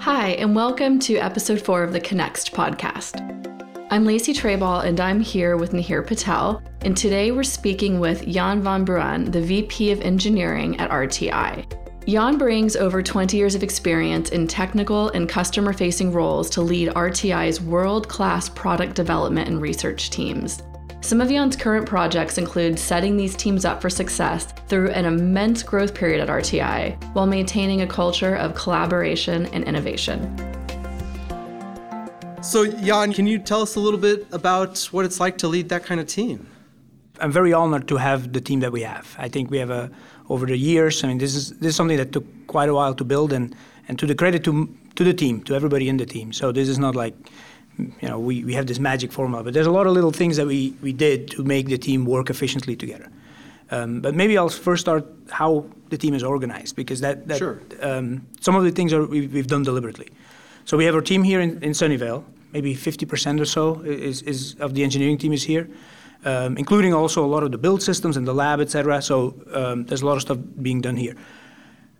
[0.00, 3.20] Hi, and welcome to episode four of the Connext podcast.
[3.90, 6.62] I'm Lacey Treball, and I'm here with Nahir Patel.
[6.80, 11.66] And today we're speaking with Jan Van Bruaene, the VP of Engineering at RTI.
[12.08, 16.88] Jan brings over 20 years of experience in technical and customer facing roles to lead
[16.94, 20.62] RTI's world class product development and research teams.
[21.02, 25.62] Some of Jan's current projects include setting these teams up for success through an immense
[25.62, 30.36] growth period at RTI while maintaining a culture of collaboration and innovation.
[32.42, 35.70] So, Jan, can you tell us a little bit about what it's like to lead
[35.70, 36.46] that kind of team?
[37.18, 39.14] I'm very honored to have the team that we have.
[39.18, 39.90] I think we have a
[40.28, 41.02] over the years.
[41.02, 43.54] I mean, this is this is something that took quite a while to build, and
[43.88, 46.32] and to the credit to to the team, to everybody in the team.
[46.32, 47.14] So this is not like
[48.00, 50.36] you know we, we have this magic formula, but there's a lot of little things
[50.36, 53.08] that we we did to make the team work efficiently together.
[53.72, 57.60] Um, but maybe I'll first start how the team is organized because that, that sure.
[57.80, 60.08] um, some of the things are we've, we've, done deliberately.
[60.64, 62.24] So we have our team here in, in Sunnyvale.
[62.52, 65.70] Maybe 50% or so is, is of the engineering team is here
[66.24, 69.00] um, including also a lot of the build systems and the lab, etc.
[69.02, 71.16] So um, there's a lot of stuff being done here.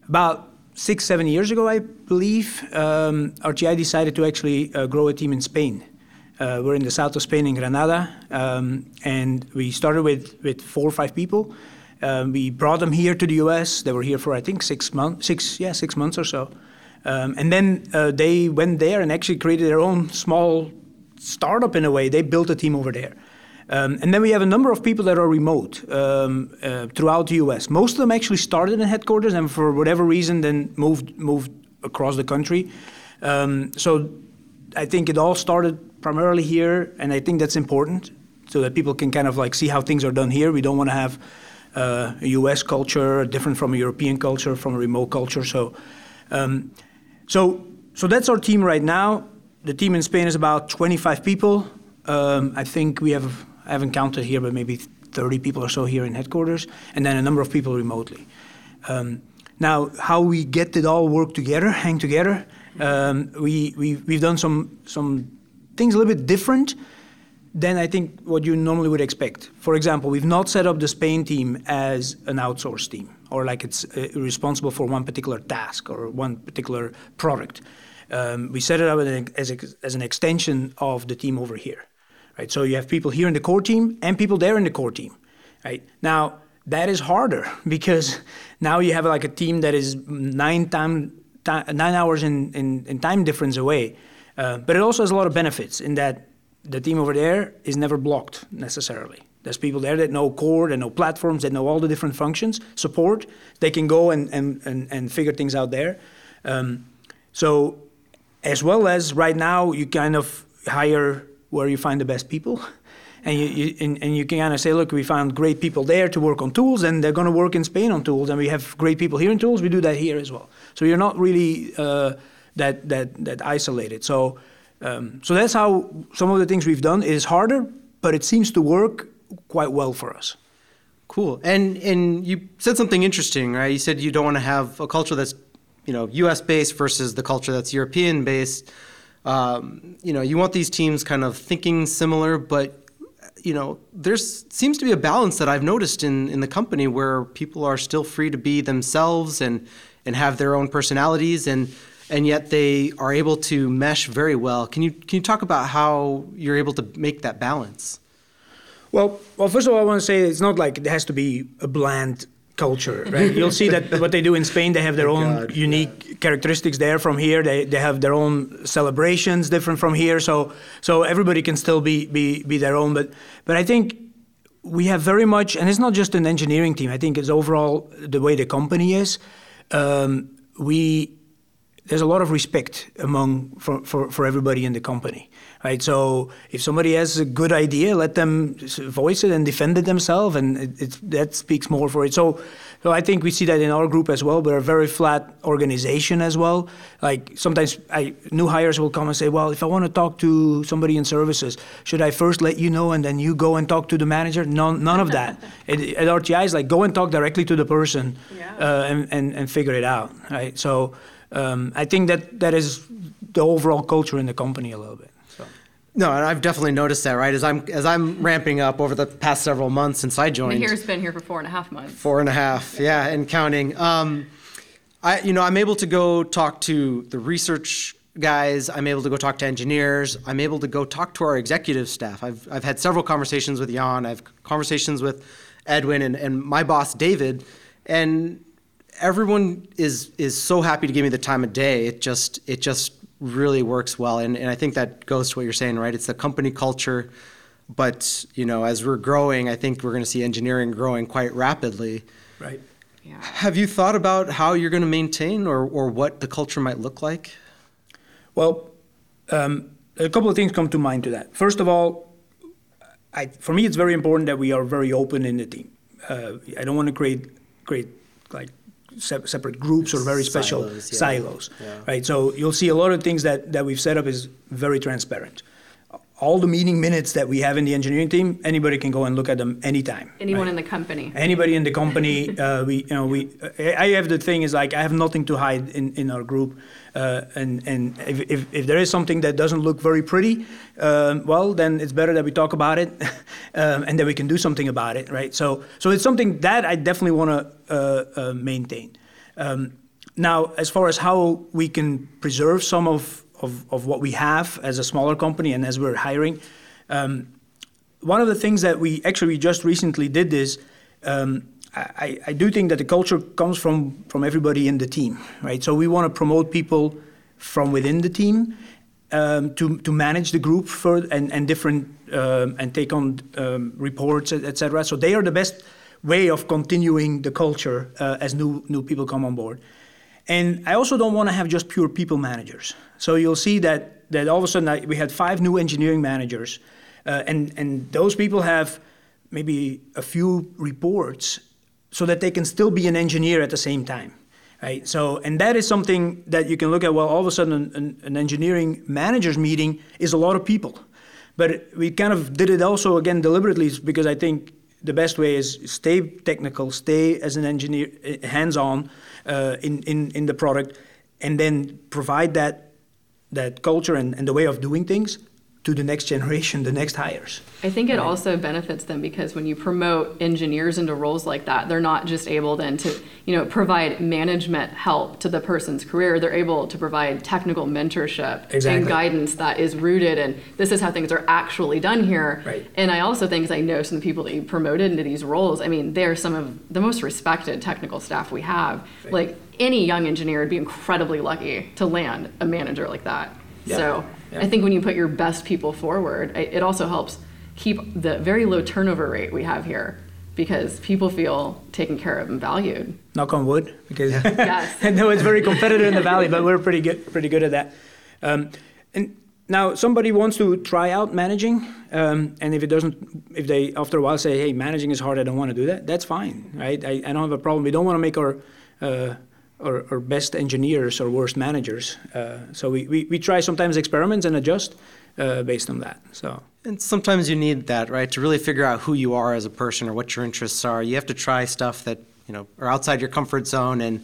[0.09, 5.15] About six, seven years ago, I believe, um, RTI decided to actually uh, grow a
[5.15, 5.85] team in Spain.
[6.39, 10.63] Uh, we're in the south of Spain, in Granada, um, and we started with, with
[10.63, 11.55] four or five people.
[12.03, 13.83] Um, we brought them here to the U.S.
[13.83, 16.51] They were here for I think six months, six yeah, six months or so,
[17.05, 20.73] um, and then uh, they went there and actually created their own small
[21.19, 22.09] startup in a way.
[22.09, 23.15] They built a team over there.
[23.71, 27.29] Um, and then we have a number of people that are remote um, uh, throughout
[27.29, 27.71] the U.S.
[27.71, 31.53] Most of them actually started in headquarters and for whatever reason then moved moved
[31.85, 32.69] across the country.
[33.23, 34.11] Um, so
[34.77, 38.11] I think it all started primarily here, and I think that's important
[38.49, 40.51] so that people can kind of like see how things are done here.
[40.51, 41.19] We don't want to have
[41.77, 42.65] uh, a U.S.
[42.65, 45.45] culture different from a European culture, from a remote culture.
[45.45, 45.75] So,
[46.33, 46.73] um,
[47.29, 49.29] so, so that's our team right now.
[49.63, 51.71] The team in Spain is about 25 people.
[52.07, 55.85] Um, I think we have I haven't counted here, but maybe 30 people or so
[55.85, 58.27] here in headquarters, and then a number of people remotely.
[58.89, 59.23] Um,
[59.59, 62.47] now, how we get it all work together, hang together,
[62.79, 65.31] um, we, we, we've done some, some
[65.77, 66.75] things a little bit different
[67.55, 69.51] than I think what you normally would expect.
[69.59, 73.65] For example, we've not set up the Spain team as an outsourced team or like
[73.65, 77.61] it's uh, responsible for one particular task or one particular product.
[78.11, 78.99] Um, we set it up
[79.37, 79.51] as,
[79.83, 81.85] as an extension of the team over here
[82.39, 82.51] right?
[82.51, 84.91] So you have people here in the core team and people there in the core
[84.91, 85.17] team,
[85.65, 85.83] right?
[86.03, 88.21] Now that is harder because
[88.61, 91.13] now you have like a team that is nine time,
[91.47, 93.97] nine hours in, in, in time difference away.
[94.37, 96.29] Uh, but it also has a lot of benefits in that
[96.65, 99.21] the team over there is never blocked necessarily.
[99.43, 102.61] There's people there that know core, that know platforms, that know all the different functions,
[102.75, 103.27] support.
[103.61, 105.99] They can go and, and, and, and figure things out there.
[106.45, 106.87] Um,
[107.33, 107.79] so,
[108.43, 112.61] as well as right now, you kind of hire where you find the best people.
[113.23, 115.85] And you, you and, and, you can kind of say, look, we found great people
[115.85, 118.39] there to work on tools, and they're going to work in Spain on tools, and
[118.39, 119.61] we have great people here in tools.
[119.61, 120.49] We do that here as well.
[120.75, 122.15] So you're not really uh,
[122.57, 124.05] that that that isolated.
[124.05, 124.39] So
[124.81, 127.03] um, so that's how some of the things we've done.
[127.03, 127.67] is harder,
[128.01, 129.09] but it seems to work
[129.49, 130.37] quite well for us.
[131.09, 131.41] Cool.
[131.43, 133.73] And and you said something interesting, right?
[133.73, 135.35] You said you don't want to have a culture that's
[135.85, 136.41] you know U.S.
[136.41, 138.73] based versus the culture that's European based
[139.25, 142.85] um, you know, you want these teams kind of thinking similar, but
[143.43, 146.87] you know, there seems to be a balance that I've noticed in, in the company
[146.87, 149.67] where people are still free to be themselves and
[150.07, 151.73] and have their own personalities and
[152.09, 154.67] and yet they are able to mesh very well.
[154.67, 158.01] Can you can you talk about how you're able to make that balance?
[158.93, 161.13] Well, well, first of all, I want to say it's not like it has to
[161.13, 162.27] be a bland
[162.61, 163.33] culture, right?
[163.39, 166.15] You'll see that what they do in Spain, they have their own God, unique yeah.
[166.25, 167.43] characteristics there from here.
[167.43, 170.21] They, they have their own celebrations different from here.
[170.21, 172.95] So so everybody can still be be be their own.
[172.95, 173.07] But
[173.47, 173.97] but I think
[174.63, 176.91] we have very much, and it's not just an engineering team.
[176.91, 179.19] I think it's overall the way the company is.
[179.71, 180.29] Um,
[180.59, 181.11] we
[181.91, 185.29] there's a lot of respect among for, for, for everybody in the company
[185.63, 185.83] right?
[185.83, 190.37] So if somebody has a good idea, let them voice it and defend it themselves,
[190.37, 192.15] and it, it, that speaks more for it.
[192.15, 192.41] So,
[192.83, 194.43] so I think we see that in our group as well.
[194.43, 196.69] We're a very flat organization as well.
[197.03, 200.19] Like sometimes I, new hires will come and say, well, if I want to talk
[200.19, 203.69] to somebody in services, should I first let you know and then you go and
[203.69, 204.45] talk to the manager?
[204.45, 205.43] None, none of that.
[205.67, 208.57] it, at RTI, is like go and talk directly to the person yeah.
[208.57, 210.59] uh, and, and, and figure it out, right?
[210.59, 210.95] So
[211.33, 212.87] um, I think that that is
[213.33, 215.11] the overall culture in the company a little bit.
[215.93, 217.13] No, and I've definitely noticed that.
[217.15, 220.63] Right as I'm as I'm ramping up over the past several months since I joined.
[220.63, 221.93] Nahir's been here for four and a half months.
[221.95, 223.77] Four and a half, yeah, and counting.
[223.77, 224.29] Um,
[225.03, 228.69] I, you know, I'm able to go talk to the research guys.
[228.69, 230.17] I'm able to go talk to engineers.
[230.27, 232.23] I'm able to go talk to our executive staff.
[232.23, 234.05] I've, I've had several conversations with Jan.
[234.07, 235.25] I've conversations with
[235.67, 237.45] Edwin and, and my boss David,
[237.87, 238.45] and
[239.01, 241.87] everyone is is so happy to give me the time of day.
[241.87, 245.43] It just it just really works well, and, and I think that goes to what
[245.43, 245.95] you're saying, right?
[245.95, 247.11] It's the company culture,
[247.69, 251.33] but you know, as we're growing, I think we're going to see engineering growing quite
[251.35, 252.03] rapidly.
[252.39, 252.61] Right.
[253.03, 253.21] Yeah.
[253.23, 256.79] Have you thought about how you're going to maintain or, or what the culture might
[256.79, 257.35] look like?
[258.35, 258.71] Well,
[259.31, 261.35] um, a couple of things come to mind to that.
[261.35, 262.15] First of all,
[263.13, 265.71] I, for me, it's very important that we are very open in the team.
[266.09, 267.29] Uh, I don't want to create
[267.65, 267.89] create
[268.33, 268.51] like
[268.99, 270.99] se- separate groups or very special Silos, yeah.
[270.99, 271.79] silos, Yeah.
[271.87, 272.05] right?
[272.07, 275.43] So you'll see a lot of things that, that we've set up is very transparent.
[276.21, 279.17] All the meeting minutes that we have in the engineering team, anybody can go and
[279.17, 280.13] look at them anytime.
[280.21, 280.51] Anyone right?
[280.51, 281.13] in the company.
[281.15, 283.29] anybody in the company uh, we you know we
[283.59, 286.59] I have the thing is like I have nothing to hide in, in our group
[286.95, 290.47] uh, and and if, if, if there is something that doesn't look very pretty
[290.79, 292.91] um, well then it's better that we talk about it
[293.55, 295.35] um, and that we can do something about it right?
[295.35, 298.97] So so it's something that I definitely want to uh, uh, maintain.
[299.37, 299.75] Um,
[300.17, 304.59] now as far as how we can preserve some of, of, of what we have
[304.63, 306.41] as a smaller company and as we're hiring
[306.89, 307.29] um,
[308.01, 310.59] one of the things that we actually just recently did is
[311.05, 315.19] um, I, I do think that the culture comes from from everybody in the team,
[315.43, 315.63] right?
[315.63, 316.97] So we want to promote people
[317.37, 318.57] from within the team
[319.13, 323.73] um, to to manage the group further and and different um, and take on um,
[323.77, 324.85] reports, etc.
[324.85, 325.63] So they are the best
[326.03, 329.61] way of continuing the culture uh, as new new people come on board.
[330.29, 332.75] And I also don't want to have just pure people managers.
[332.99, 336.01] So you'll see that that all of a sudden I, we had five new engineering
[336.01, 336.59] managers,
[337.07, 338.81] uh, and and those people have
[339.31, 341.41] maybe a few reports,
[341.91, 344.15] so that they can still be an engineer at the same time,
[344.63, 344.87] right?
[344.87, 346.95] So and that is something that you can look at.
[346.95, 350.79] Well, all of a sudden, an, an, engineering managers meeting is a lot of people,
[351.37, 354.53] but we kind of did it also again deliberately because I think
[354.83, 358.91] the best way is stay technical, stay as an engineer, eh, hands-on
[359.27, 360.79] uh, in, in, in the product,
[361.21, 362.73] and then provide that,
[363.31, 365.19] that culture and, and the way of doing things
[365.63, 367.43] to the next generation, the next hires.
[367.63, 371.69] I think it also benefits them because when you promote engineers into roles like that,
[371.69, 376.19] they're not just able then to, you know, provide management help to the person's career.
[376.19, 378.79] They're able to provide technical mentorship Exactly.
[378.79, 382.43] and guidance that is rooted in this is how things are actually done here.
[382.47, 382.67] Right.
[382.77, 385.03] And I also think, 'cause I know some of the people that you promoted into
[385.03, 388.81] these roles, I mean, they're some of the most respected technical staff we have.
[389.11, 393.37] Like any young engineer would be incredibly lucky to land a manager like that.
[393.67, 393.77] Yeah.
[393.77, 394.41] So Yeah.
[394.41, 397.19] I think when you put your best people forward, it it also helps
[397.57, 399.99] keep the very low turnover rate we have here
[400.37, 402.97] because people feel taken care of and valued.
[403.15, 404.75] Knock on wood, because Yes.
[404.83, 407.51] I know it's very competitive in the valley, but we're pretty good, pretty good at
[407.51, 407.75] that.
[408.23, 408.51] Um,
[408.95, 409.17] and
[409.49, 412.95] now somebody wants to try out managing, um, and if it doesn't,
[413.35, 415.19] if they after a while say, "Hey, managing is hard.
[415.19, 416.83] I don't want to do that," that's fine, right?
[416.85, 417.65] I, I don't have a problem.
[417.65, 418.37] We don't want to make our
[418.81, 419.15] uh,
[419.63, 421.97] our, our best engineers or worst managers.
[422.15, 424.75] Uh, so we, we, we try sometimes experiments and adjust
[425.19, 426.01] uh, based on that.
[426.13, 429.45] So And sometimes you need that, right, to really figure out who you are as
[429.45, 430.83] a person or what your interests are.
[430.83, 434.01] You have to try stuff that you know are outside your comfort zone and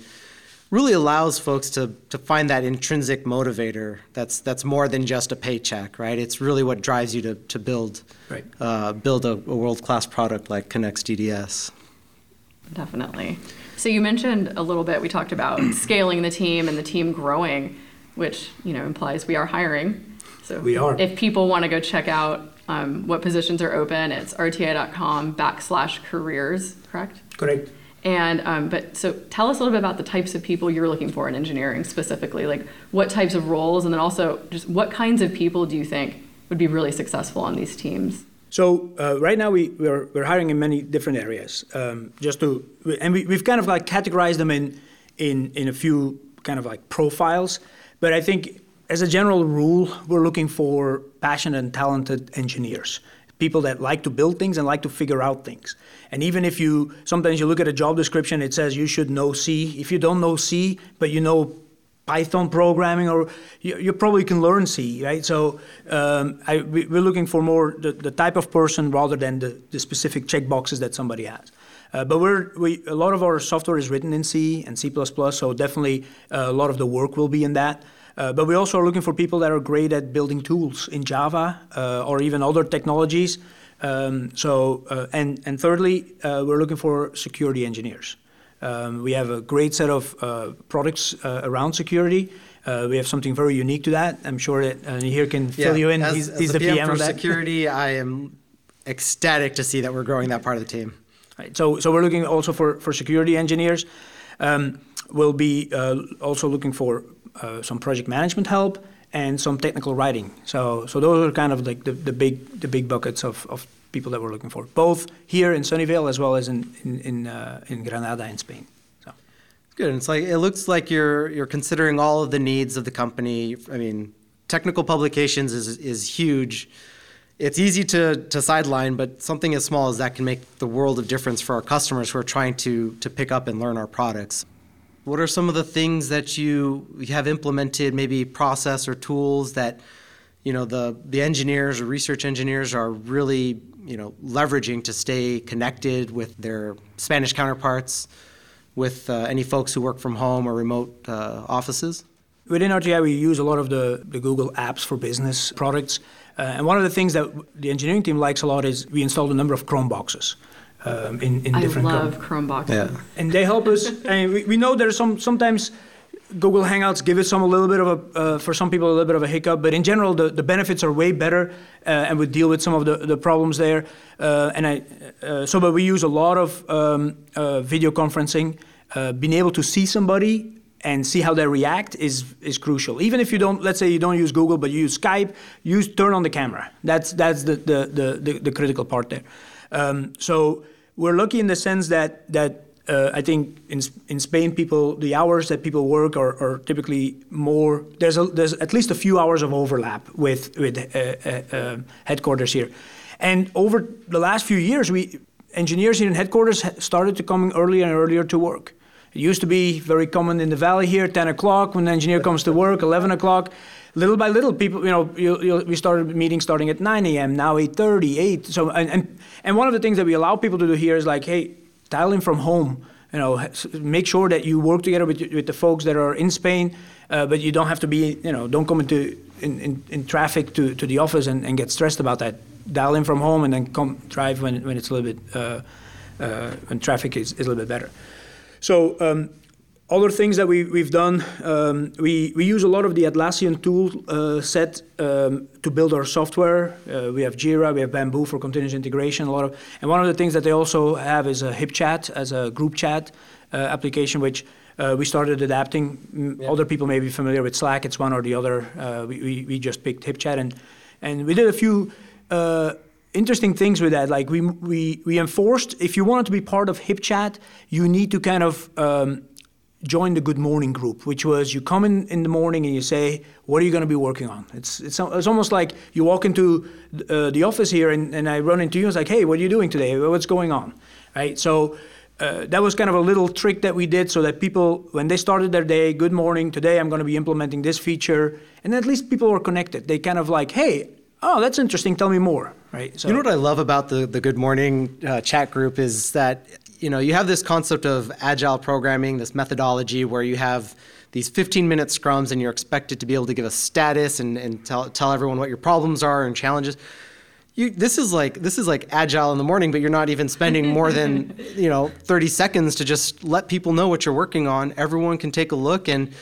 [0.71, 3.99] really allows folks to to find that intrinsic motivator.
[4.15, 6.19] That's that's more than just a paycheck, right?
[6.19, 8.45] It's really what drives you to to build Right.
[8.61, 11.71] uh, build a, a world class product like Connext DDS.
[12.73, 13.39] Definitely.
[13.77, 17.13] So you mentioned a little bit, we talked about scaling the team and the team
[17.13, 17.79] growing,
[18.15, 20.19] which, you know, implies we are hiring.
[20.43, 20.99] So We are.
[20.99, 26.03] if people want to go check out um, what positions are open, it's rti.com backslash
[26.05, 27.21] careers, correct?
[27.37, 27.71] correct.
[28.05, 30.89] And um, but so tell us a little bit about the types of people you're
[30.89, 34.93] looking for in engineering specifically, like what types of roles, and then also just what
[34.93, 38.25] kinds of people do you think would be really successful on these teams?
[38.57, 41.63] So uh, right now we we're, we're hiring in many different areas.
[41.75, 42.65] Um, just to
[43.03, 44.81] and we, we've kind of like categorized them in
[45.19, 47.61] in in a few kind of like profiles.
[48.01, 53.01] But I think as a general rule, we're looking for passionate and talented engineers,
[53.39, 55.77] people that like to build things and like to figure out things.
[56.11, 59.11] And even if you sometimes you look at a job description, it says you should
[59.11, 59.79] know C.
[59.79, 61.55] If you don't know C, but you know
[62.07, 63.29] Python programming, or
[63.61, 65.25] you, you probably can learn C, right?
[65.25, 65.59] So
[65.91, 69.61] um, I, we, we're looking for more the, the type of person rather than the,
[69.73, 71.51] the specific checkboxes that somebody has.
[71.93, 74.89] Uh, but we're, we, a lot of our software is written in C and C++,
[75.33, 77.83] so definitely uh, a lot of the work will be in that.
[78.17, 81.03] Uh, but we also are looking for people that are great at building tools in
[81.03, 83.39] Java uh, or even other technologies.
[83.83, 88.17] Um, so, uh, and, and thirdly, uh, we're looking for security engineers.
[88.63, 92.33] Um, we have a great set of uh, products uh, around security.
[92.65, 94.19] Uh, we have something very unique to that.
[94.25, 96.03] I'm sure that uh, here can fill you in.
[96.03, 97.15] As, he's, as he's the, PM, PM for that.
[97.15, 97.69] security.
[97.69, 98.39] I am
[98.87, 100.95] ecstatic to see that we're growing that part of the team.
[101.39, 101.57] Right.
[101.57, 103.85] So, so we're looking also for, for security engineers.
[104.41, 107.05] Um, we'll be uh, also looking for
[107.43, 110.35] uh, some project management help and some technical writing.
[110.45, 113.67] So, so those are kind of like the, the big the big buckets of, of
[113.93, 117.27] people that we're looking for, both here in Sunnyvale as well as in in in,
[117.27, 118.67] uh, in Granada in Spain.
[119.05, 119.13] So.
[119.77, 119.89] Good.
[119.89, 122.91] And it's like it looks like you're you're considering all of the needs of the
[122.91, 123.57] company.
[123.73, 124.15] I mean,
[124.49, 126.69] technical publications is is huge.
[127.39, 130.99] It's easy to, to sideline, but something as small as that can make the world
[130.99, 133.87] of difference for our customers who are trying to to pick up and learn our
[133.87, 134.47] products.
[135.05, 139.79] What are some of the things that you have implemented, maybe process or tools that
[140.47, 145.41] you know the the engineers or research engineers are really you know leveraging to stay
[145.41, 148.07] connected with their Spanish counterparts,
[148.77, 152.05] with uh, any folks who work from home or remote uh, offices?
[152.47, 155.99] Within RTI, we use a lot of the, the Google Apps for Business products.
[156.39, 157.27] Uh, and one of the things that
[157.61, 160.37] the engineering team likes a lot is we installed a number of Chrome boxes.
[160.85, 162.23] Um, in, in I different love Chrome.
[162.23, 162.97] Chrome boxes.
[163.17, 163.91] and they help us.
[164.05, 165.73] and we, we know there's some sometimes
[166.39, 168.91] Google Hangouts give it some a little bit of a uh, for some people a
[168.91, 171.53] little bit of a hiccup, but in general the, the benefits are way better,
[171.87, 173.87] uh, and we deal with some of the, the problems there.
[174.19, 174.83] Uh, and I
[175.23, 178.59] uh, so but we use a lot of um, uh, video conferencing.
[178.95, 183.01] Uh, being able to see somebody and see how they react is is crucial.
[183.01, 185.93] Even if you don't, let's say you don't use Google, but you use Skype, use
[185.95, 186.71] turn on the camera.
[186.85, 189.23] That's that's the the the, the, the critical part there.
[189.71, 190.65] Um, so
[190.97, 195.15] we're lucky in the sense that that uh, I think in in Spain, people the
[195.15, 197.85] hours that people work are, are typically more.
[197.99, 201.77] There's a, there's at least a few hours of overlap with with uh, uh, uh
[202.05, 202.71] headquarters here,
[203.21, 205.19] and over the last few years, we
[205.55, 208.75] engineers here in headquarters started to coming earlier and earlier to work.
[209.15, 212.21] It used to be very common in the valley here, 10 o'clock when the engineer
[212.21, 213.51] comes to work, 11 o'clock.
[213.95, 217.35] Little by little, people, you know, you, you, we started meetings starting at 9 a.m.
[217.35, 218.47] Now 8:30, 8.
[218.47, 220.97] So, and, and and one of the things that we allow people to do here
[220.97, 221.55] is like, hey,
[221.91, 222.87] dial in from home.
[223.13, 226.31] You know, make sure that you work together with, with the folks that are in
[226.31, 226.77] Spain,
[227.09, 230.07] uh, but you don't have to be, you know, don't come into in, in, in
[230.07, 232.35] traffic to, to the office and, and get stressed about that.
[232.71, 235.61] Dial in from home and then come drive when, when it's a little bit uh,
[236.19, 237.91] uh, when traffic is, is a little bit better.
[238.61, 239.31] So um,
[239.89, 243.63] other things that we, we've done, um, we, we use a lot of the Atlassian
[243.63, 246.77] tool uh, set um, to build our software.
[246.91, 249.29] Uh, we have Jira, we have Bamboo for continuous integration.
[249.29, 252.11] A lot of, and one of the things that they also have is a HipChat
[252.11, 253.13] as a group chat
[253.53, 254.45] uh, application, which
[254.79, 256.37] uh, we started adapting.
[256.41, 256.51] Yeah.
[256.51, 257.85] Other people may be familiar with Slack.
[257.85, 258.67] It's one or the other.
[258.77, 260.55] Uh, we, we, we just picked HipChat and
[261.03, 261.93] and we did a few
[262.31, 262.73] uh,
[263.13, 264.09] interesting things with that.
[264.09, 267.39] Like we we we enforced if you wanted to be part of HipChat,
[267.69, 269.23] you need to kind of um,
[269.83, 272.81] join the Good Morning group, which was you come in in the morning and you
[272.81, 274.47] say, what are you going to be working on?
[274.55, 276.69] It's it's it's almost like you walk into
[277.09, 278.87] uh, the office here and, and I run into you.
[278.87, 279.99] And It's like, hey, what are you doing today?
[279.99, 280.75] What's going on?
[281.15, 281.39] Right.
[281.39, 281.77] So.
[282.19, 285.07] Uh, that was kind of a little trick that we did so that people, when
[285.09, 288.75] they started their day, good morning, today I'm going to be implementing this feature, and
[288.75, 289.87] at least people were connected.
[289.87, 290.89] They kind of like, hey,
[291.23, 291.95] oh, that's interesting.
[291.95, 292.55] Tell me more.
[292.73, 292.99] Right.
[292.99, 296.13] So, you know what I love about the the Good Morning uh, chat group is
[296.13, 296.47] that
[296.81, 300.75] you know you have this concept of agile programming, this methodology where you have
[301.13, 304.37] these 15 minute scrums and you're expected to be able to give a status and,
[304.37, 306.77] and tell, tell everyone what your problems are and challenges.
[307.55, 310.29] You, this is like this is like agile in the morning, but you're not even
[310.29, 314.47] spending more than you know 30 seconds to just let people know what you're working
[314.47, 314.75] on.
[314.77, 316.13] Everyone can take a look and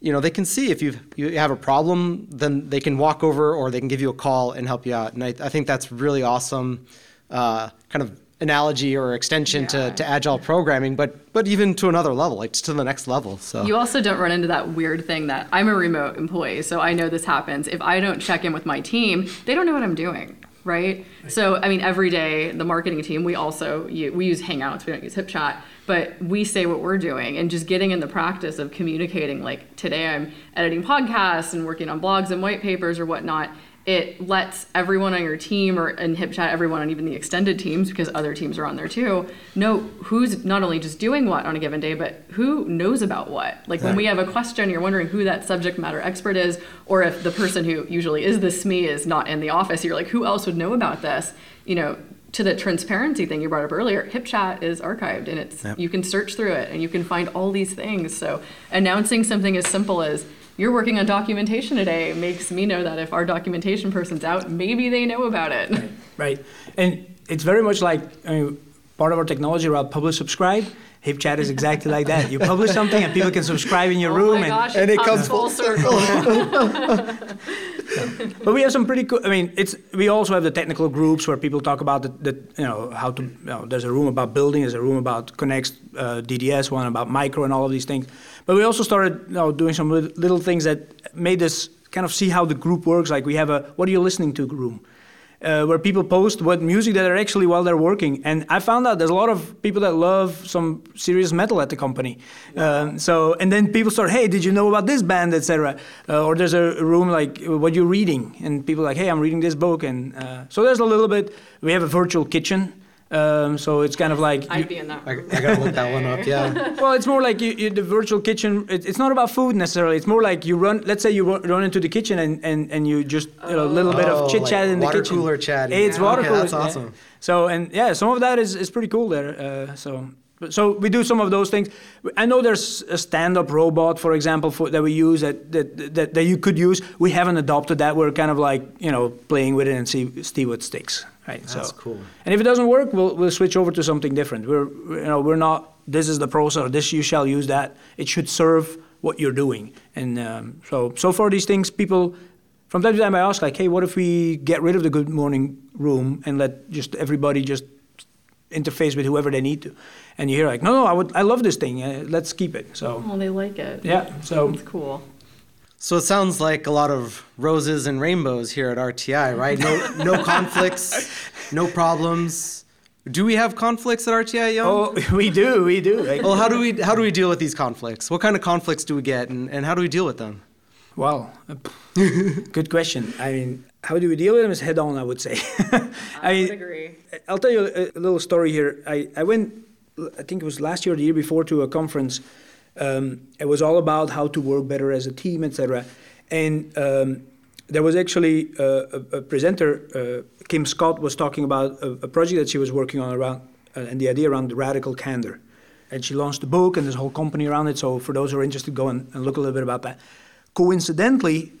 [0.00, 3.24] you know they can see if you you have a problem then they can walk
[3.24, 5.48] over or they can give you a call and help you out and i, I
[5.48, 6.86] think that's really awesome
[7.30, 9.68] uh, kind of analogy or extension yeah.
[9.68, 13.38] to, to agile programming but but even to another level like to the next level
[13.38, 16.78] so you also don't run into that weird thing that i'm a remote employee so
[16.80, 19.72] i know this happens if i don't check in with my team they don't know
[19.72, 21.06] what i'm doing right?
[21.28, 25.02] So, I mean, every day, the marketing team, we also we use Hangouts, we don't
[25.04, 28.72] use HipChat, but we say what we're doing and just getting in the practice of
[28.72, 29.44] communicating.
[29.44, 33.50] Like today, I'm editing podcasts and working on blogs and white papers or whatnot
[33.86, 37.88] it lets everyone on your team or in HipChat, everyone on even the extended teams,
[37.88, 41.54] because other teams are on there too, know who's not only just doing what on
[41.54, 43.56] a given day, but who knows about what.
[43.68, 47.04] Like when we have a question, you're wondering who that subject matter expert is, or
[47.04, 50.08] if the person who usually is the SME is not in the office, you're like,
[50.08, 51.32] who else would know about this?
[51.64, 51.96] You know,
[52.32, 55.78] to the transparency thing you brought up earlier, HipChat is archived and it's yep.
[55.78, 58.16] you can search through it and you can find all these things.
[58.16, 60.26] So announcing something as simple as
[60.56, 64.88] you're working on documentation today makes me know that if our documentation person's out, maybe
[64.88, 65.70] they know about it.
[65.70, 65.90] Right.
[66.16, 66.44] right.
[66.76, 68.58] And it's very much like I mean,
[68.96, 70.64] part of our technology around publish subscribe.
[71.04, 72.32] HipChat is exactly like that.
[72.32, 74.40] You publish something and people can subscribe in your oh room.
[74.40, 75.92] my gosh, and it comes comes full circle.
[78.44, 79.20] but we have some pretty cool.
[79.24, 82.32] I mean, it's we also have the technical groups where people talk about the, the
[82.56, 83.22] you know how to.
[83.22, 84.62] You know, there's a room about building.
[84.62, 88.06] There's a room about Connext uh, DDS, one about micro and all of these things.
[88.46, 92.12] But we also started you know, doing some little things that made us kind of
[92.12, 93.10] see how the group works.
[93.10, 94.84] Like we have a what are you listening to room
[95.46, 98.20] uh, where people post what music that are actually while they're working.
[98.24, 101.68] And I found out there's a lot of people that love some serious metal at
[101.68, 102.18] the company.
[102.56, 105.78] Um, so and then people start, hey, did you know about this band, etc.
[106.08, 109.40] Uh, or there's a room like what you're reading, and people like, hey, I'm reading
[109.40, 111.32] this book, and uh, so there's a little bit.
[111.60, 112.72] We have a virtual kitchen.
[113.08, 115.02] Um, so it's kind of like I'd be in that.
[115.06, 116.26] I, I gotta look that one up.
[116.26, 116.74] Yeah.
[116.80, 118.66] well, it's more like you, you, the virtual kitchen.
[118.68, 119.96] It, it's not about food necessarily.
[119.96, 120.82] It's more like you run.
[120.84, 123.64] Let's say you run, run into the kitchen and, and, and you just you know,
[123.64, 125.16] a little bit Oh, of chit chat like in the water kitchen.
[125.18, 125.78] cooler chatting.
[125.78, 126.02] It's Yeah.
[126.02, 126.40] water Okay, cooler.
[126.40, 126.58] that's yeah.
[126.58, 126.92] awesome.
[127.20, 129.38] So and yeah, some of that is, is pretty cool there.
[129.38, 130.08] Uh, so
[130.50, 131.68] so we do some of those things.
[132.16, 136.14] I know there's a stand-up robot, for example, for, that we use that, that, that
[136.14, 136.82] that you could use.
[136.98, 137.96] We haven't adopted that.
[137.96, 141.04] We're kind of like you know playing with it and see see what sticks.
[141.26, 141.42] Right.
[141.42, 141.76] That's so.
[141.76, 142.00] cool.
[142.24, 144.46] And if it doesn't work, we'll, we'll switch over to something different.
[144.46, 147.76] We're, you know, we're not, this is the process, or this you shall use that.
[147.96, 149.72] It should serve what you're doing.
[149.96, 152.14] And um, so, so far these things, people,
[152.68, 154.90] from time to time I ask like, hey, what if we get rid of the
[154.90, 157.64] good morning room and let just everybody just
[158.50, 159.74] interface with whoever they need to?
[160.18, 161.82] And you hear like, no, no, I would, I love this thing.
[161.82, 162.76] Uh, let's keep it.
[162.76, 163.84] So, Oh, they like it.
[163.84, 164.50] yeah, so.
[164.50, 165.02] It's cool.
[165.78, 169.58] So it sounds like a lot of roses and rainbows here at RTI, right?
[169.58, 171.06] No, no conflicts,
[171.52, 172.64] no problems.
[173.08, 174.64] Do we have conflicts at RTI, Jan?
[174.66, 176.00] Oh, we do, we do.
[176.02, 178.10] Like, Well, how do we how do we deal with these conflicts?
[178.10, 180.42] What kind of conflicts do we get, and, and how do we deal with them?
[180.96, 181.54] Well, uh,
[182.52, 183.12] good question.
[183.20, 184.50] I mean, how do we deal with them?
[184.50, 185.38] Is head on, I would say.
[186.22, 186.96] I, mean, agree.
[187.28, 188.82] I'll tell you a, a little story here.
[188.84, 189.54] I, I went,
[190.18, 192.20] I think it was last year or the year before, to a conference.
[192.78, 195.84] Um, it was all about how to work better as a team, etc.
[196.32, 197.22] And um,
[197.68, 202.08] there was actually a, a, a presenter, uh, Kim Scott, was talking about a, a
[202.08, 203.40] project that she was working on around,
[203.76, 205.38] uh, and the idea around radical candor.
[205.92, 207.78] And she launched a book and this whole company around it.
[207.78, 210.00] So for those who are interested, go and, and look a little bit about that.
[210.54, 211.52] Coincidentally,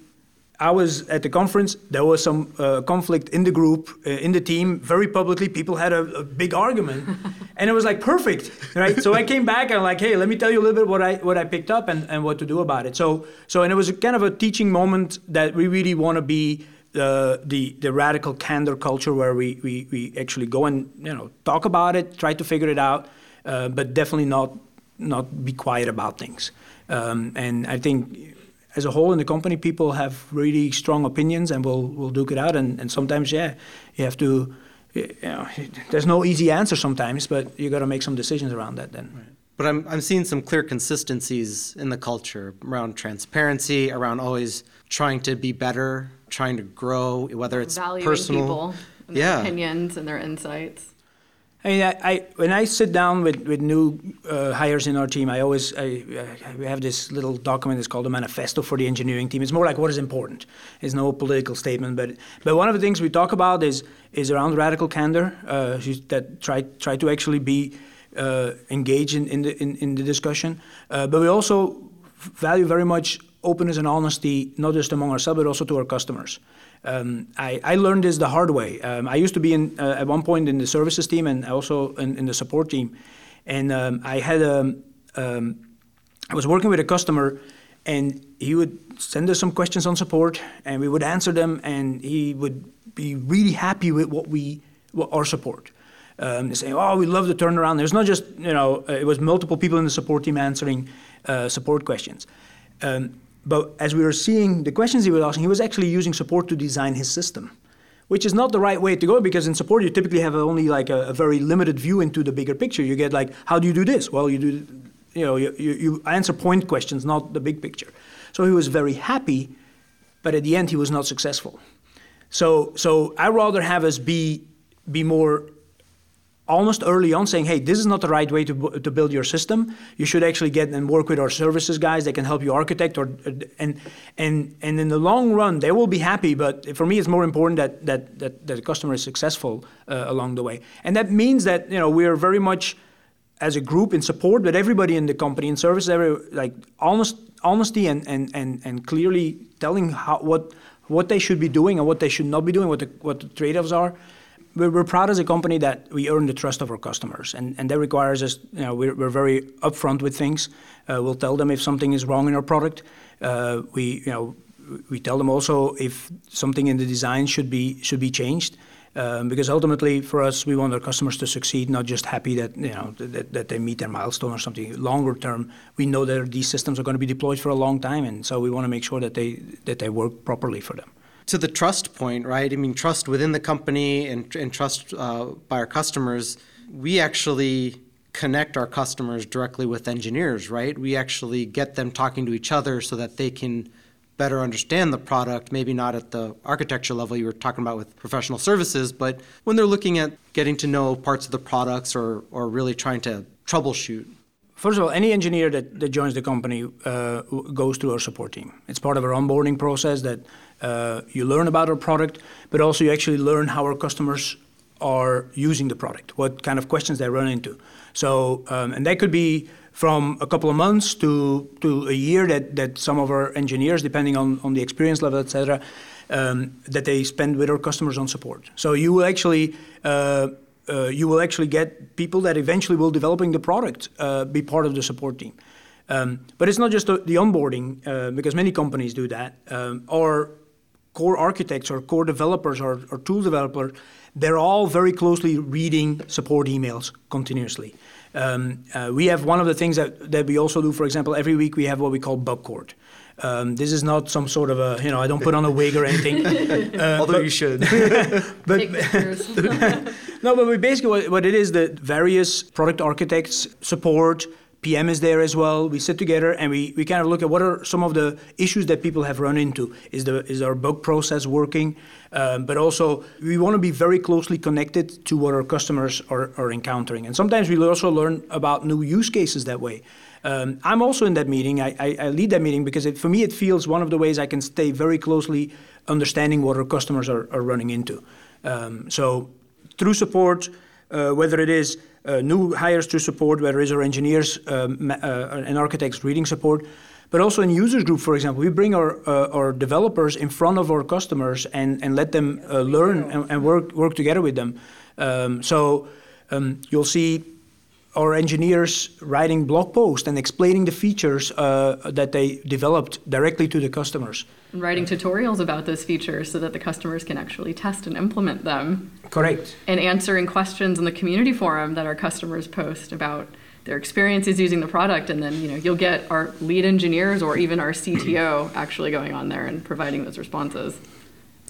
[0.58, 1.76] I was at the conference.
[1.90, 5.48] There was some uh, conflict in the group, uh, in the team, very publicly.
[5.48, 7.08] People had a, a big argument,
[7.56, 9.02] and it was like perfect, right?
[9.02, 10.88] so I came back and I'm like, hey, let me tell you a little bit
[10.88, 12.96] what I what I picked up and, and what to do about it.
[12.96, 16.16] So so and it was a kind of a teaching moment that we really want
[16.16, 20.90] to be uh, the the radical candor culture where we, we we actually go and
[20.98, 23.08] you know talk about it, try to figure it out,
[23.44, 24.56] uh, but definitely not
[24.98, 26.50] not be quiet about things.
[26.88, 28.35] Um, and I think
[28.76, 32.30] as a whole in the company, people have really strong opinions and will will duke
[32.32, 32.54] it out.
[32.56, 33.54] And, and sometimes, yeah,
[33.96, 34.54] you have to.
[34.94, 35.46] You know,
[35.90, 38.92] there's no easy answer sometimes, but you got to make some decisions around that.
[38.92, 39.36] Then.
[39.56, 45.20] But I'm I'm seeing some clear consistencies in the culture around transparency, around always trying
[45.20, 48.42] to be better, trying to grow, whether it's Valuing personal.
[48.42, 48.74] people
[49.08, 49.40] and their Yeah.
[49.40, 50.82] opinions and their insights.
[51.66, 53.98] I mean, I, I when I sit down with, with new
[54.30, 56.04] uh, hires in our team, I always I,
[56.46, 57.80] I, we have this little document.
[57.80, 59.42] It's called a manifesto for the engineering team.
[59.42, 60.46] It's more like what is important.
[60.80, 62.10] It's no political statement, but
[62.44, 65.36] but one of the things we talk about is is around radical candor.
[65.44, 67.76] Uh, that try try to actually be
[68.16, 70.60] uh, engaged in, in the in, in the discussion.
[70.88, 71.76] Uh, but we also
[72.18, 76.38] value very much openness and honesty, not just among ourselves, but also to our customers.
[76.84, 78.80] Um, I, I, learned this the hard way.
[78.80, 81.44] Um, I used to be in, uh, at one point in the services team and
[81.44, 82.96] also in, in the support team.
[83.44, 84.74] And um, I had a,
[85.16, 85.66] um,
[86.30, 87.40] I was working with a customer
[87.86, 92.00] and he would send us some questions on support and we would answer them and
[92.02, 94.60] he would be really happy with what we,
[94.92, 95.70] what our support.
[96.18, 97.76] Um, they say, oh, we love the turnaround.
[97.76, 100.88] There's not just, you know, uh, it was multiple people in the support team answering
[101.26, 102.26] uh, support questions.
[102.82, 106.12] Um, but as we were seeing the questions he was asking, he was actually using
[106.12, 107.56] support to design his system,
[108.08, 110.68] which is not the right way to go because in support you typically have only
[110.68, 112.82] like a, a very limited view into the bigger picture.
[112.82, 114.10] You get like, how do you do this?
[114.10, 114.66] Well, you do,
[115.14, 117.92] you know, you, you, you answer point questions, not the big picture.
[118.32, 119.48] So he was very happy,
[120.24, 121.60] but at the end he was not successful.
[122.30, 124.42] So, so I rather have us be
[124.90, 125.44] be more
[126.48, 129.24] almost early on saying, hey, this is not the right way to, to build your
[129.24, 129.74] system.
[129.96, 132.04] You should actually get and work with our services guys.
[132.04, 132.98] They can help you architect.
[132.98, 133.08] Or,
[133.58, 133.80] and,
[134.16, 136.34] and, and in the long run, they will be happy.
[136.34, 140.04] But for me, it's more important that, that, that, that the customer is successful uh,
[140.06, 140.60] along the way.
[140.84, 142.76] And that means that you know, we are very much,
[143.40, 147.16] as a group, in support with everybody in the company, in service, every, like honest,
[147.42, 150.54] honesty and, and, and, and clearly telling how, what,
[150.86, 153.20] what they should be doing and what they should not be doing, what the, what
[153.20, 153.94] the trade-offs are
[154.56, 157.70] we're, proud as a company that we earn the trust of our customers, and, and
[157.70, 158.38] that requires us.
[158.52, 160.48] You know, we're, we're very upfront with things.
[160.88, 162.82] Uh, we'll tell them if something is wrong in our product.
[163.20, 164.34] Uh, we, you know,
[164.90, 168.56] we tell them also if something in the design should be should be changed.
[168.96, 172.56] Um, because ultimately, for us, we want our customers to succeed, not just happy that
[172.56, 174.74] you know that, that they meet their milestone or something.
[174.80, 177.78] Longer term, we know that these systems are going to be deployed for a long
[177.78, 179.34] time, and so we want to make sure that they
[179.66, 180.90] that they work properly for them.
[181.26, 182.52] To the trust point, right?
[182.52, 186.38] I mean, trust within the company and, and trust uh, by our customers.
[186.72, 187.80] We actually
[188.12, 190.78] connect our customers directly with engineers, right?
[190.78, 193.68] We actually get them talking to each other so that they can
[194.16, 197.94] better understand the product, maybe not at the architecture level you were talking about with
[197.96, 202.24] professional services, but when they're looking at getting to know parts of the products or,
[202.30, 204.06] or really trying to troubleshoot?
[204.54, 207.20] First of all, any engineer that, that joins the company uh,
[207.52, 208.54] goes through our support team.
[208.68, 210.20] It's part of our onboarding process that
[210.62, 212.18] uh, you learn about our product,
[212.50, 214.36] but also you actually learn how our customers
[214.80, 217.58] are using the product, what kind of questions they run into.
[217.92, 222.26] So, um, and that could be from a couple of months to, to a year
[222.26, 225.60] that, that some of our engineers, depending on, on the experience level, et cetera,
[226.10, 228.50] um, that they spend with our customers on support.
[228.54, 230.28] So you will actually uh,
[230.68, 234.66] uh, you will actually get people that eventually will developing the product uh, be part
[234.66, 235.32] of the support team.
[235.88, 239.36] Um, but it's not just the, the onboarding uh, because many companies do that.
[239.48, 240.30] Um, our
[240.96, 243.72] core architects or core developers or, or tool developers,
[244.16, 247.74] they're all very closely reading support emails continuously.
[248.14, 251.14] Um, uh, we have one of the things that, that we also do, for example,
[251.14, 252.74] every week we have what we call bug court.
[253.18, 255.50] Um, this is not some sort of a, you know, I don't put on a
[255.50, 256.16] wig or anything.
[256.76, 257.60] Uh, Although but, you should.
[258.46, 258.58] but
[260.22, 264.26] no, but we basically what, what it is the various product architects support
[264.66, 265.68] PM is there as well.
[265.68, 268.18] We sit together and we, we kind of look at what are some of the
[268.36, 269.72] issues that people have run into.
[269.92, 271.76] Is the is our bug process working?
[272.10, 276.32] Um, but also we want to be very closely connected to what our customers are,
[276.36, 277.06] are encountering.
[277.06, 279.82] And sometimes we also learn about new use cases that way.
[280.24, 281.60] Um, I'm also in that meeting.
[281.60, 283.98] I, I, I lead that meeting because it, for me it feels one of the
[283.98, 285.52] ways I can stay very closely
[285.86, 288.02] understanding what our customers are, are running into.
[288.42, 289.30] Um, so
[289.78, 290.48] through support,
[290.90, 294.94] uh, whether it is uh, new hires to support, whether it's our engineers um, uh,
[295.46, 296.64] and architects reading support,
[297.10, 300.58] but also in users group, for example, we bring our, uh, our developers in front
[300.58, 304.34] of our customers and, and let them uh, learn and, and, work, work together with
[304.34, 304.58] them.
[304.98, 305.88] Um, so
[306.30, 307.24] um, you'll see
[307.96, 313.58] our engineers writing blog posts and explaining the features uh, that they developed directly to
[313.58, 314.26] the customers.
[314.52, 318.44] And writing tutorials about those features so that the customers can actually test and implement
[318.44, 318.92] them.
[319.10, 319.56] Correct.
[319.66, 323.28] And answering questions in the community forum that our customers post about
[323.64, 327.36] their experiences using the product and then you know you'll get our lead engineers or
[327.36, 330.78] even our CTO actually going on there and providing those responses.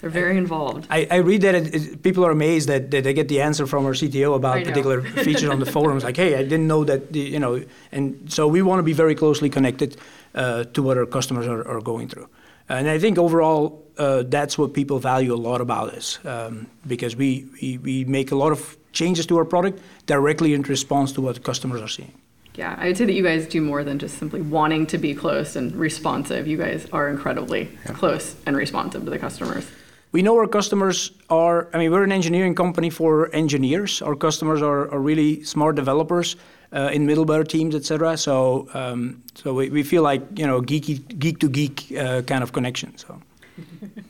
[0.00, 0.87] They're very involved.
[0.90, 3.66] I, I read that it, it, people are amazed that, that, they get the answer
[3.66, 6.04] from our CTO about particular features on the forums.
[6.04, 7.64] Like, hey, I didn't know that, you know.
[7.92, 9.96] And so we want to be very closely connected
[10.35, 12.28] uh, to what our customers are, are, going through.
[12.68, 17.16] And I think overall, uh, that's what people value a lot about us um, because
[17.16, 21.22] we, we, we make a lot of changes to our product directly in response to
[21.22, 22.12] what customers are seeing.
[22.54, 25.14] Yeah, I would say that you guys do more than just simply wanting to be
[25.14, 26.46] close and responsive.
[26.46, 27.92] You guys are incredibly yeah.
[27.92, 29.66] close and responsive to the customers.
[30.12, 34.00] We know our customers are, I mean, we're an engineering company for engineers.
[34.02, 36.36] Our customers are, are really smart developers
[36.72, 38.16] uh, in middleware teams, etc.
[38.16, 42.42] So, um, so we, we feel like, you know, geeky, geek to geek uh, kind
[42.42, 42.96] of connection.
[42.96, 43.20] So.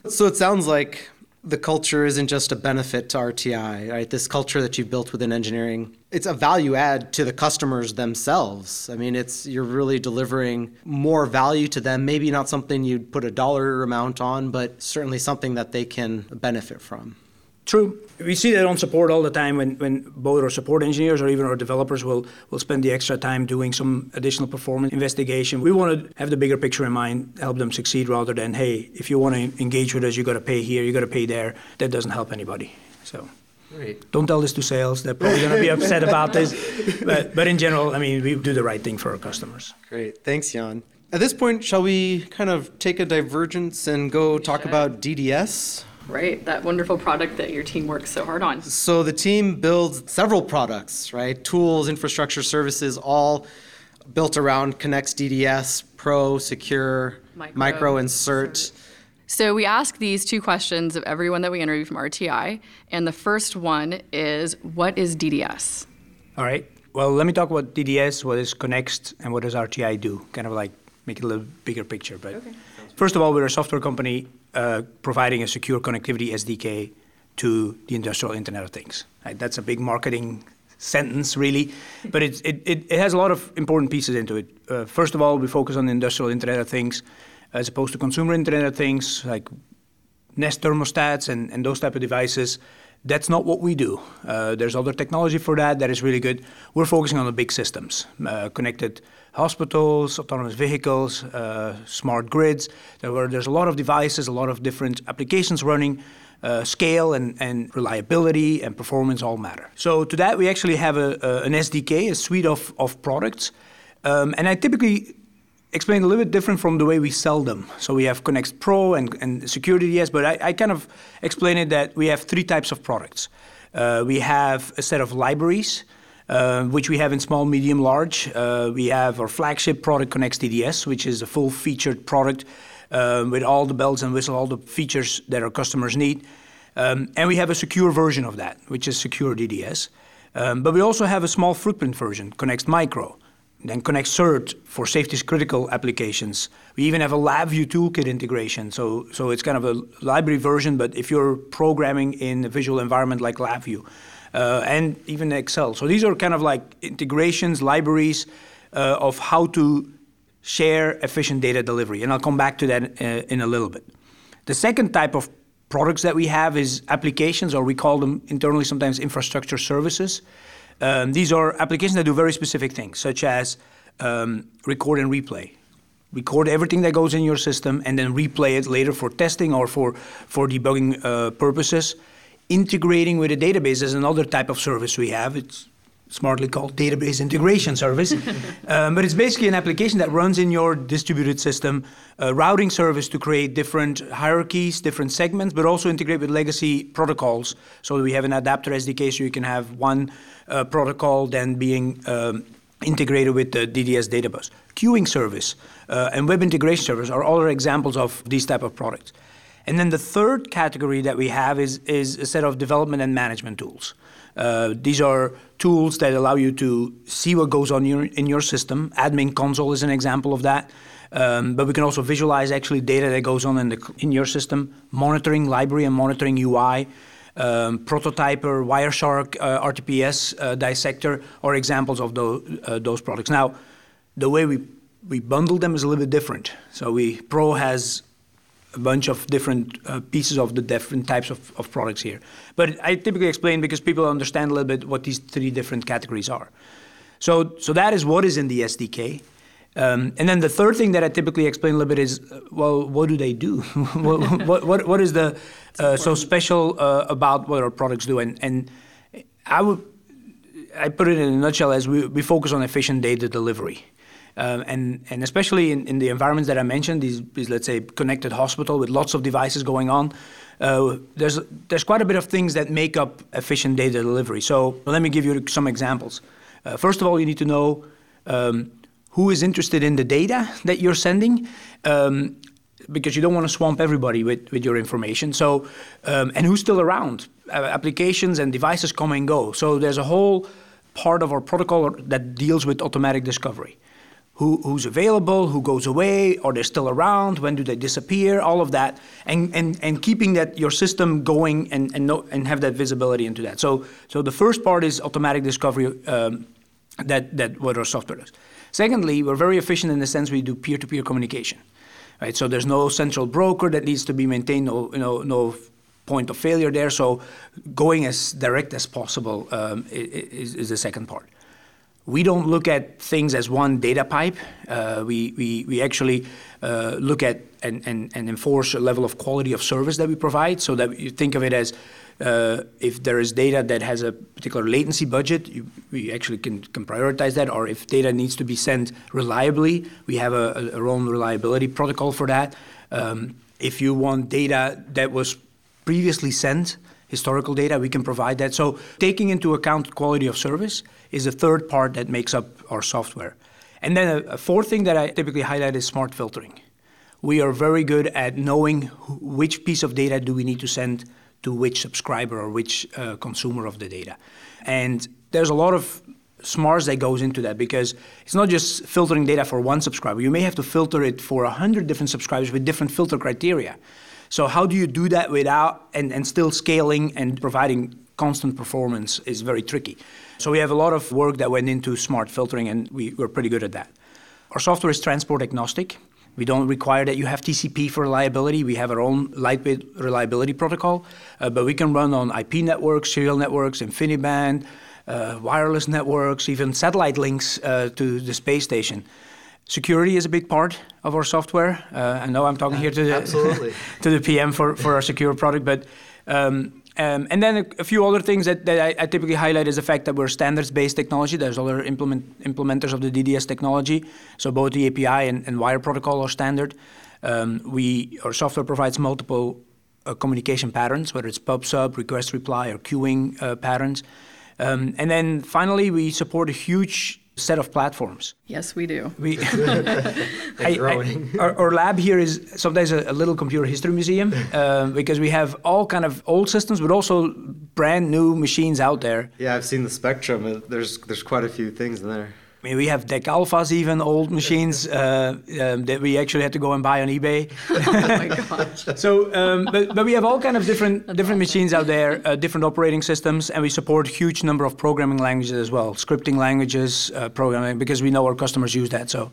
[0.08, 1.10] so it sounds like
[1.46, 4.10] the culture isn't just a benefit to RTI, right?
[4.10, 8.90] This culture that you've built within engineering, it's a value add to the customers themselves.
[8.90, 12.04] I mean, it's you're really delivering more value to them.
[12.04, 16.26] Maybe not something you'd put a dollar amount on, but certainly something that they can
[16.32, 17.14] benefit from.
[17.66, 18.00] True.
[18.20, 21.28] We see that on support all the time when, when both our support engineers or
[21.28, 25.60] even our developers will, will spend the extra time doing some additional performance investigation.
[25.60, 28.88] We want to have the bigger picture in mind, help them succeed rather than, hey,
[28.94, 31.08] if you want to engage with us, you got to pay here, you got to
[31.08, 31.56] pay there.
[31.78, 32.72] That doesn't help anybody.
[33.04, 33.28] So.
[33.74, 34.10] Great.
[34.12, 35.02] Don't tell this to sales.
[35.02, 36.54] They're probably going to be upset about this.
[37.04, 39.74] But, but in general, I mean, we do the right thing for our customers.
[39.88, 40.18] Great.
[40.18, 40.84] Thanks, Jan.
[41.12, 45.84] At this point, shall we kind of take a divergence and go talk about DDS?
[46.08, 48.62] Right, that wonderful product that your team works so hard on.
[48.62, 51.42] So the team builds several products, right?
[51.42, 53.46] Tools, infrastructure, services, all
[54.14, 58.72] built around Connext DDS, Pro, Secure, Micro, Micro and Cert.
[59.26, 62.60] So we ask these two questions of everyone that we interview from RTI,
[62.92, 65.86] and the first one is, what is DDS?
[66.36, 66.70] All right.
[66.92, 70.24] Well, let me talk about DDS, what is Connext, and what does RTI do?
[70.32, 70.70] Kind of like
[71.06, 72.16] make it a little bigger picture.
[72.18, 72.52] But okay.
[72.94, 74.28] first of all, we're a software company
[75.02, 76.92] providing a secure connectivity SDK
[77.36, 79.04] to the industrial Internet of Things.
[79.24, 79.38] Right?
[79.38, 80.44] That's a big marketing
[80.78, 81.72] sentence, really,
[82.10, 84.48] but it, it, it, has a lot of important pieces into it.
[84.68, 87.02] Uh, first of all, we focus on the industrial Internet of Things
[87.52, 89.48] as opposed to consumer Internet of Things, like
[90.36, 92.58] Nest thermostats and, and those type of devices.
[93.04, 94.00] That's not what we do.
[94.26, 96.44] Uh, there's other technology for that that is really good.
[96.74, 99.00] We're focusing on the big systems, uh, connected
[99.36, 102.70] hospitals, autonomous vehicles, uh, smart grids.
[103.00, 106.02] There were, there's a lot of devices, a lot of different applications running.
[106.42, 109.70] Uh, scale and, and, reliability and performance all matter.
[109.74, 113.52] So to that, we actually have a, a, an SDK, a suite of, of products.
[114.04, 115.16] Um, and I typically
[115.72, 117.66] explain a little bit different from the way we sell them.
[117.78, 120.86] So we have Connext Pro and, and Security DS, but I, I kind of
[121.22, 123.28] explain it that we have three types of products.
[123.74, 125.84] Uh, we have a set of libraries,
[126.28, 128.30] which we have in small, medium, large.
[128.34, 132.44] Uh, we have our flagship product, Connext DDS, which is a full featured product
[132.90, 136.24] uh, with all the bells and whistles, all the features that our customers need.
[136.76, 139.88] Um, and we have a secure version of that, which is Secure DDS.
[140.34, 143.18] Um, but we also have a small footprint version, Connext Micro.
[143.64, 146.50] Then Connext CERT for safety critical applications.
[146.76, 148.70] We even have a LabVIEW toolkit integration.
[148.70, 152.78] So, so it's kind of a library version, but if you're programming in a visual
[152.78, 153.84] environment like LabVIEW,
[154.36, 155.74] uh, and even Excel.
[155.74, 158.26] So these are kind of like integrations, libraries
[158.72, 159.90] uh, of how to
[160.42, 162.02] share efficient data delivery.
[162.02, 163.84] And I'll come back to that uh, in a little bit.
[164.44, 165.28] The second type of
[165.70, 170.22] products that we have is applications, or we call them internally sometimes infrastructure services.
[170.80, 173.56] Um, these are applications that do very specific things, such as
[174.00, 175.56] um, record and replay.
[176.12, 179.66] Record everything that goes in your system and then replay it later for testing or
[179.66, 181.96] for, for debugging uh, purposes.
[182.48, 185.36] Integrating with a database is another type of service we have.
[185.36, 185.68] It's
[186.10, 188.12] smartly called database integration service.
[188.68, 191.84] um, but it's basically an application that runs in your distributed system,
[192.20, 197.56] a routing service to create different hierarchies, different segments, but also integrate with legacy protocols.
[197.82, 200.12] So we have an adapter SDK so you can have one
[200.46, 202.44] uh, protocol then being um,
[202.84, 204.50] integrated with the DDS databus.
[204.76, 205.56] Queuing service
[205.88, 209.12] uh, and web integration service are other examples of these type of products.
[209.66, 213.14] And then the third category that we have is, is a set of development and
[213.14, 213.94] management tools.
[214.36, 218.40] Uh, these are tools that allow you to see what goes on your, in your
[218.40, 218.92] system.
[218.96, 220.70] Admin console is an example of that.
[221.12, 224.26] Um, but we can also visualize actually data that goes on in, the, in your
[224.26, 226.88] system, monitoring library and monitoring UI.
[227.36, 233.30] Um, prototyper, Wireshark, uh, RTPS uh, dissector are examples of those, uh, those products.
[233.30, 233.54] Now,
[234.16, 234.66] the way we,
[235.06, 236.52] we bundle them is a little bit different.
[236.72, 238.02] So we Pro has
[238.74, 242.20] a bunch of different uh, pieces of the different types of, of products here.
[242.56, 246.28] But I typically explain because people understand a little bit what these three different categories
[246.28, 246.50] are.
[247.18, 249.22] So, so that is what is in the SDK.
[249.76, 252.40] Um, and then the third thing that I typically explain a little bit is, uh,
[252.50, 253.60] well, what do they do?
[253.94, 255.38] what, what, what, what is the
[255.78, 258.18] uh, so special uh, about what our products do?
[258.18, 258.70] And, and
[259.44, 259.84] I would,
[260.74, 263.84] I put it in a nutshell as we, we focus on efficient data delivery.
[264.36, 267.80] Um, and, and especially in, in the environments that I mentioned, these, these, let's say,
[267.80, 270.12] connected hospital with lots of devices going on,
[270.60, 274.40] uh, there's, there's quite a bit of things that make up efficient data delivery.
[274.40, 276.20] So let me give you some examples.
[276.64, 277.84] Uh, first of all, you need to know
[278.26, 278.70] um,
[279.10, 281.48] who is interested in the data that you're sending.
[281.84, 282.36] Um,
[282.92, 285.32] because you don't want to swamp everybody with, with your information.
[285.32, 285.66] So,
[286.04, 287.26] um, and who's still around?
[287.48, 289.50] Uh, applications and devices come and go.
[289.50, 290.46] So there's a whole
[290.94, 293.76] part of our protocol that deals with automatic discovery
[294.36, 298.60] who, who's available, who goes away, are they still around, when do they disappear, all
[298.60, 302.74] of that, and, and, and keeping that your system going and, and, and have that
[302.74, 303.58] visibility into that.
[303.58, 306.46] So, so the first part is automatic discovery um,
[306.98, 308.32] that, that what our software does.
[308.72, 311.58] Secondly, we're very efficient in the sense we do peer-to-peer communication.
[312.20, 312.36] Right?
[312.36, 315.54] So there's no central broker that needs to be maintained, no, know, no
[316.04, 316.90] point of failure there.
[316.90, 317.22] So
[317.74, 321.26] going as direct as possible um, is, is the second part
[322.06, 324.36] we don't look at things as one data pipe.
[324.68, 326.24] Uh, we, we, we actually
[326.62, 330.14] uh, look at and, and, and enforce a level of quality of service that we
[330.14, 331.72] provide so that you think of it as
[332.20, 336.62] uh, if there is data that has a particular latency budget, you, we actually can,
[336.62, 337.50] can prioritize that.
[337.50, 341.68] Or if data needs to be sent reliably, we have a, a, our own reliability
[341.68, 342.54] protocol for that.
[342.90, 345.36] Um, if you want data that was
[345.84, 346.76] previously sent,
[347.08, 348.54] historical data, we can provide that.
[348.54, 352.82] So taking into account quality of service is a third part that makes up our
[352.82, 353.36] software.
[353.82, 356.60] And then a, a fourth thing that I typically highlight is smart filtering.
[357.22, 358.82] We are very good at knowing
[359.20, 361.04] which piece of data do we need to send
[361.42, 364.16] to which subscriber or which uh, consumer of the data.
[364.62, 366.02] And there's a lot of
[366.42, 370.20] smarts that goes into that because it's not just filtering data for one subscriber.
[370.20, 373.76] You may have to filter it for a hundred different subscribers with different filter criteria.
[374.28, 379.18] So how do you do that without and, and still scaling and providing constant performance
[379.20, 379.96] is very tricky.
[380.38, 383.28] So we have a lot of work that went into smart filtering, and we, we're
[383.28, 383.90] pretty good at that.
[384.52, 385.98] Our software is transport agnostic.
[386.36, 388.62] We don't require that you have TCP for reliability.
[388.62, 391.04] We have our own lightweight reliability protocol,
[391.40, 394.66] uh, but we can run on IP networks, serial networks, InfiniBand,
[395.08, 399.04] uh, wireless networks, even satellite links uh, to the space station.
[399.68, 401.82] Security is a big part of our software.
[401.92, 405.34] Uh, I know I'm talking here to the, to the PM for, for our secure
[405.34, 405.84] product, but
[406.28, 409.68] um, um, and then a, a, few other things that, that I, I, typically highlight
[409.68, 411.36] is the fact that we're standards-based technology.
[411.36, 414.02] There's other implement, implementers of the DDS technology.
[414.38, 416.74] So both the API and, and wire protocol are standard.
[417.22, 419.60] Um, we our software provides multiple
[420.06, 424.02] uh, communication patterns, whether it's pub/sub, request reply, or queuing uh, patterns.
[424.58, 428.34] Um, and then finally, we support a huge set of platforms.
[428.46, 429.12] Yes, we do.
[429.18, 434.32] We, I, I, our, our, lab here is sometimes a, a little computer history museum
[434.52, 437.28] uh, because we have all kind of old systems, but also
[437.74, 439.30] brand new machines out there.
[439.38, 440.62] Yeah, I've seen the spectrum.
[440.68, 442.32] There's there's quite a few things in there.
[442.66, 446.58] Mean, we have DEC Alphas, even old machines uh, um, that we actually had to
[446.58, 447.48] go and buy on eBay.
[447.70, 448.84] oh my gosh!
[448.96, 451.48] so, um, but, but we have all kind of different That's different awesome.
[451.48, 455.18] machines out there, uh, different operating systems, and we support a huge number of programming
[455.18, 459.10] languages as well, scripting languages, uh, programming, because we know our customers use that.
[459.10, 459.30] So,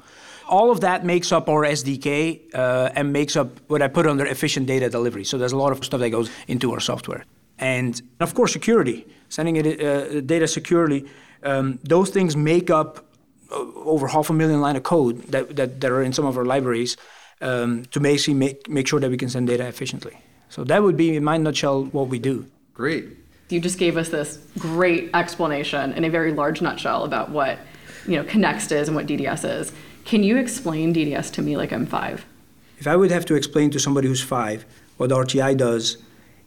[0.48, 4.28] all of that makes up our SDK uh, and makes up what I put under
[4.28, 5.24] efficient data delivery.
[5.24, 7.26] So there's a lot of stuff that goes into our software,
[7.58, 11.08] and of course security, sending it uh, data securely.
[11.41, 13.04] Um, those things make up
[13.54, 16.46] over half a million line of code that, that, that are in some of our
[16.46, 16.98] libraries
[17.42, 20.18] um, to basically make, make sure that we can send data efficiently.
[20.50, 22.46] So that would be, in my nutshell, what we do.
[22.74, 23.08] Great.
[23.50, 27.60] You just gave us this great explanation in a very large nutshell about what
[28.08, 29.72] you know Connext is and what DDS is.
[30.06, 32.26] Can you explain DDS to me like I'm five?
[32.80, 34.66] If I would have to explain to somebody who's five,
[34.98, 35.98] what RTI does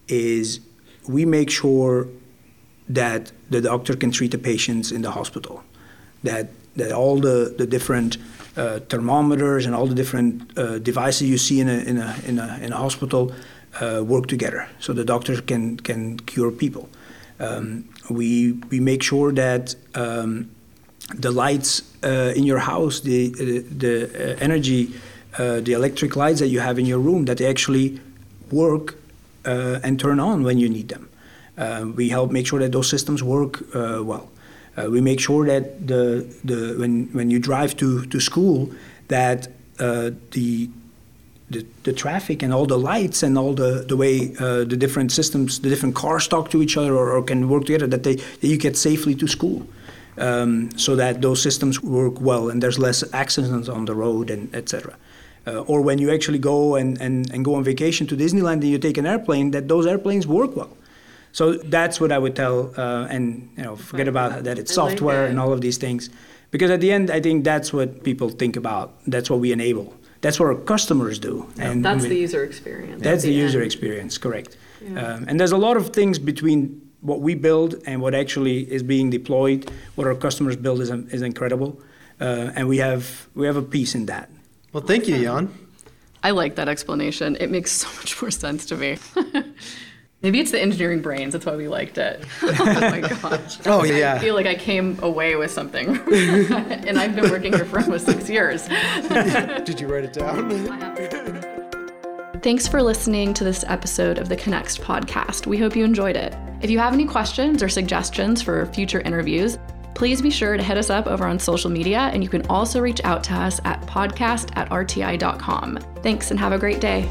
[0.09, 0.61] is
[1.09, 2.09] we make sure
[2.88, 5.62] that the doctor can treat the patients in the hospital,
[6.23, 8.19] that that all the, the different
[8.57, 12.39] uh, thermometers and all the different uh, devices you see in a, in a, in
[12.39, 13.33] a, in a hospital
[13.81, 16.89] uh, work together so the doctors can, can cure people.
[17.39, 20.51] Um, we, we make sure that um,
[21.15, 24.95] the lights uh, in your house, the, the uh, energy,
[25.39, 28.01] uh, the electric lights that you have in your room, that they actually
[28.51, 28.97] work
[29.45, 31.09] and turn on when you need them.
[31.95, 34.29] we help make sure that those systems work well.
[34.77, 38.71] Uh, we make sure that the, the, when, when you drive to, to school,
[39.09, 40.69] that uh, the,
[41.51, 45.12] the, the, traffic and all the lights and all the, the way uh, the different
[45.12, 48.17] systems, the different cars talk to each other or, or can work together, that, they,
[48.17, 49.67] that you get safely to school.
[50.19, 54.55] Um, so that those systems work well and there's less accidents on the road and
[54.55, 54.97] etc.
[55.47, 58.65] Uh, or when you actually go and, and, and go on vacation to Disneyland and
[58.65, 60.75] you take an airplane, that those airplanes work well.
[61.37, 65.25] So that's what I would tell, uh, and you know, forget about that it's software
[65.25, 66.09] like and all of these things,
[66.51, 68.94] because at the end, I think that's what people think about.
[69.07, 69.92] That's what we enable.
[70.22, 71.46] That's what our customers do.
[71.59, 73.03] And that's we, the user experience.
[73.03, 74.57] That's the, the user experience, correct.
[74.81, 74.99] Yeah.
[74.99, 78.83] Um, and there's a lot of things between what we build and what actually is
[78.83, 79.70] being deployed.
[79.96, 81.79] What our customers build is, is incredible,
[82.18, 84.31] uh, and we have we have a piece in that.
[84.72, 85.53] Well, thank you, Jan.
[86.22, 87.37] I like that explanation.
[87.38, 88.96] It makes so much more sense to me.
[90.22, 91.35] Maybe it's the engineering brains.
[91.35, 92.24] That's why we liked it.
[92.42, 93.59] oh my gosh.
[93.66, 94.14] Oh yeah.
[94.14, 98.07] I feel like I came away with something, and I've been working here for almost
[98.07, 98.66] six years.
[99.64, 100.50] Did you write it down?
[102.40, 105.46] Thanks for listening to this episode of the Connext podcast.
[105.46, 106.35] We hope you enjoyed it.
[106.62, 109.59] If you have any questions or suggestions for future interviews,
[109.94, 112.81] please be sure to hit us up over on social media, and you can also
[112.81, 115.79] reach out to us at podcast at rti.com.
[116.02, 117.07] Thanks and have a great day.